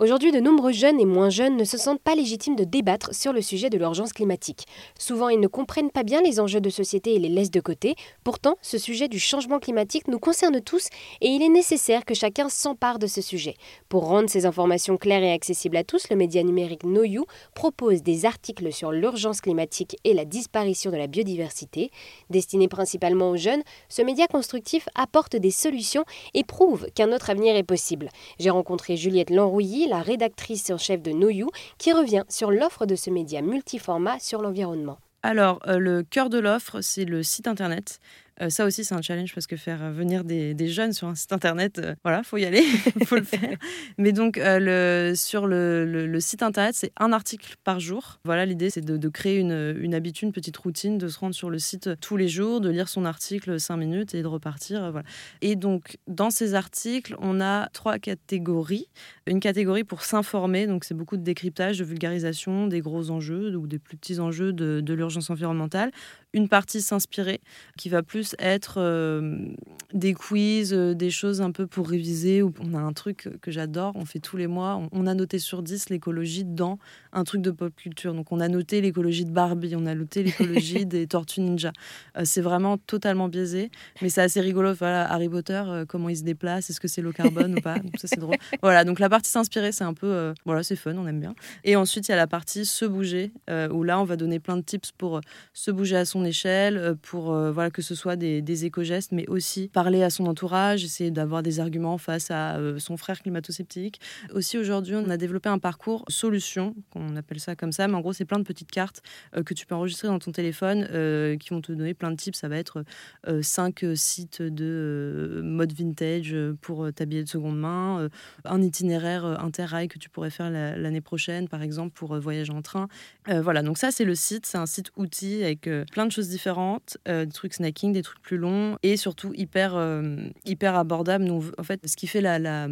[0.00, 3.32] Aujourd'hui, de nombreux jeunes et moins jeunes ne se sentent pas légitimes de débattre sur
[3.32, 4.64] le sujet de l'urgence climatique.
[4.96, 7.96] Souvent, ils ne comprennent pas bien les enjeux de société et les laissent de côté.
[8.22, 10.86] Pourtant, ce sujet du changement climatique nous concerne tous
[11.20, 13.56] et il est nécessaire que chacun s'empare de ce sujet.
[13.88, 17.24] Pour rendre ces informations claires et accessibles à tous, le média numérique NoYou
[17.56, 21.90] propose des articles sur l'urgence climatique et la disparition de la biodiversité.
[22.30, 26.04] Destiné principalement aux jeunes, ce média constructif apporte des solutions
[26.34, 28.10] et prouve qu'un autre avenir est possible.
[28.38, 32.94] J'ai rencontré Juliette Lanrouilly, la rédactrice en chef de NoYou, qui revient sur l'offre de
[32.94, 34.98] ce média multiformat sur l'environnement.
[35.22, 37.98] Alors, euh, le cœur de l'offre, c'est le site internet.
[38.40, 41.32] Euh, ça aussi, c'est un challenge parce que faire venir des, jeunes sur un site
[41.32, 42.62] internet, euh, voilà, faut y aller,
[43.06, 43.56] faut le faire.
[43.96, 48.20] Mais donc, euh, sur le, site internet, c'est un article par jour.
[48.24, 51.58] Voilà, l'idée, c'est de, créer une, habitude, une petite routine, de se rendre sur le
[51.58, 54.92] site tous les jours, de lire son article cinq minutes et de repartir.
[55.40, 58.88] Et donc, dans ces articles, on a trois catégories.
[59.26, 63.66] Une catégorie pour s'informer, donc c'est beaucoup de décryptage, de vulgarisation des gros enjeux ou
[63.66, 65.90] des plus petits enjeux de l'urgence environnementale.
[66.34, 67.40] Une partie s'inspirer,
[67.78, 69.46] qui va plus être euh,
[69.94, 72.42] des quiz, euh, des choses un peu pour réviser.
[72.42, 74.82] On a un truc que j'adore, on fait tous les mois.
[74.92, 76.78] On a noté sur 10 l'écologie dans
[77.14, 78.12] un truc de pop culture.
[78.12, 81.72] Donc on a noté l'écologie de Barbie, on a noté l'écologie des Tortues Ninja.
[82.18, 83.70] Euh, c'est vraiment totalement biaisé,
[84.02, 84.74] mais c'est assez rigolo.
[84.74, 87.78] Voilà, Harry Potter, comment il se déplace, est-ce que c'est low carbone ou pas?
[87.78, 88.36] Donc ça c'est drôle.
[88.60, 91.34] Voilà, donc la partie s'inspirer, c'est un peu, voilà, c'est fun, on aime bien.
[91.64, 93.32] Et ensuite il y a la partie se bouger,
[93.72, 95.20] où là on va donner plein de tips pour
[95.54, 100.02] se bouger à son échelle, pour voilà que ce soit des, éco-gestes, mais aussi parler
[100.02, 104.00] à son entourage, essayer d'avoir des arguments face à euh, son frère climato-sceptique.
[104.34, 108.00] Aussi, aujourd'hui, on a développé un parcours solution, qu'on appelle ça comme ça, mais en
[108.00, 109.02] gros, c'est plein de petites cartes
[109.36, 112.16] euh, que tu peux enregistrer dans ton téléphone euh, qui vont te donner plein de
[112.16, 112.38] tips.
[112.38, 112.84] Ça va être
[113.42, 118.08] cinq sites de mode vintage pour t'habiller de seconde main,
[118.44, 122.88] un itinéraire interrail que tu pourrais faire l'année prochaine, par exemple, pour voyager en train.
[123.26, 124.46] voilà, donc ça, c'est le site.
[124.46, 128.36] C'est un site outil avec plein de choses différentes, des trucs snacking, des trucs plus
[128.36, 131.24] long et surtout hyper, euh, hyper abordable.
[131.24, 132.68] Donc, en fait, ce qui fait la, la,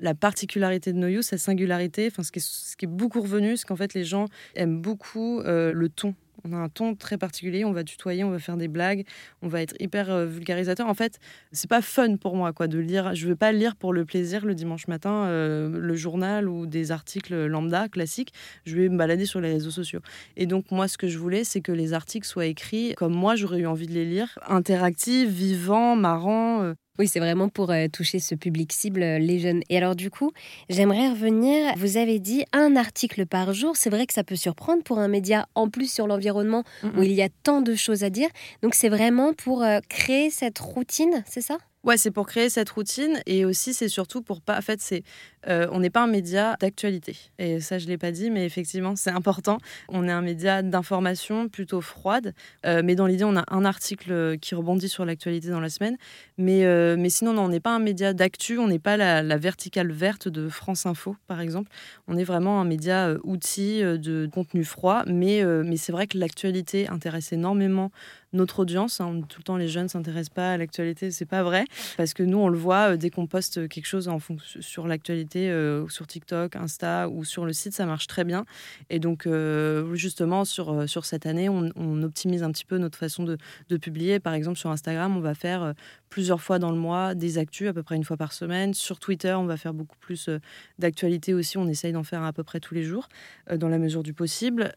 [0.00, 3.20] la particularité de No You, sa singularité, enfin, ce, qui est, ce qui est beaucoup
[3.20, 6.14] revenu, c'est qu'en fait, les gens aiment beaucoup euh, le ton
[6.44, 9.04] on a un ton très particulier, on va tutoyer, on va faire des blagues,
[9.42, 10.86] on va être hyper euh, vulgarisateur.
[10.86, 11.18] En fait,
[11.52, 13.14] c'est pas fun pour moi quoi de lire.
[13.14, 16.92] Je veux pas lire pour le plaisir le dimanche matin euh, le journal ou des
[16.92, 18.32] articles lambda classiques.
[18.64, 20.00] Je vais me balader sur les réseaux sociaux.
[20.36, 23.36] Et donc moi, ce que je voulais, c'est que les articles soient écrits comme moi
[23.36, 26.62] j'aurais eu envie de les lire, interactifs, vivants, marrants.
[26.62, 26.74] Euh.
[27.00, 29.62] Oui, c'est vraiment pour euh, toucher ce public cible, euh, les jeunes.
[29.70, 30.32] Et alors du coup,
[30.68, 34.82] j'aimerais revenir, vous avez dit un article par jour, c'est vrai que ça peut surprendre
[34.82, 36.62] pour un média en plus sur l'environnement
[36.98, 38.28] où il y a tant de choses à dire.
[38.62, 41.56] Donc c'est vraiment pour euh, créer cette routine, c'est ça?
[41.82, 44.58] Ouais, c'est pour créer cette routine et aussi c'est surtout pour pas.
[44.58, 45.02] En fait, c'est
[45.48, 48.96] euh, on n'est pas un média d'actualité et ça je l'ai pas dit, mais effectivement
[48.96, 49.56] c'est important.
[49.88, 52.34] On est un média d'information plutôt froide,
[52.66, 55.96] euh, mais dans l'idée on a un article qui rebondit sur l'actualité dans la semaine,
[56.36, 59.22] mais euh, mais sinon non, on n'est pas un média d'actu, on n'est pas la,
[59.22, 61.70] la, verticale verte de France Info par exemple.
[62.08, 66.88] On est vraiment un média outil de contenu froid, mais mais c'est vrai que l'actualité
[66.88, 67.90] intéresse énormément
[68.32, 69.00] notre audience.
[69.00, 69.20] Hein.
[69.28, 71.64] Tout le temps, les jeunes s'intéressent pas à l'actualité, c'est pas vrai,
[71.96, 74.18] parce que nous, on le voit euh, dès qu'on poste quelque chose en
[74.60, 78.44] sur l'actualité, euh, sur TikTok, Insta ou sur le site, ça marche très bien.
[78.88, 81.70] Et donc, euh, justement, sur, sur cette année, on,
[82.00, 83.36] optimise un petit peu notre façon de,
[83.68, 84.20] de, publier.
[84.20, 85.74] Par exemple, sur Instagram, on va faire
[86.08, 88.72] plusieurs fois dans le mois des actus, à peu près une fois par semaine.
[88.72, 90.30] Sur Twitter, on va faire beaucoup plus
[90.78, 91.58] d'actualité aussi.
[91.58, 93.08] On essaye d'en faire à peu près tous les jours,
[93.54, 94.72] dans la mesure du possible.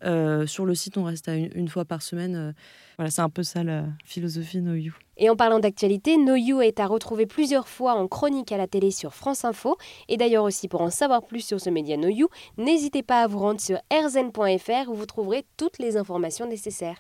[0.48, 2.54] sur le site, on reste à une, une fois par semaine.
[2.98, 4.94] voilà, c'est un ça la philosophie No You.
[5.18, 8.68] Et en parlant d'actualité, No You est à retrouver plusieurs fois en chronique à la
[8.68, 9.78] télé sur France Info.
[10.10, 12.28] Et d'ailleurs aussi pour en savoir plus sur ce média No You,
[12.58, 16.98] n'hésitez pas à vous rendre sur rzn.fr où vous trouverez toutes les informations nécessaires.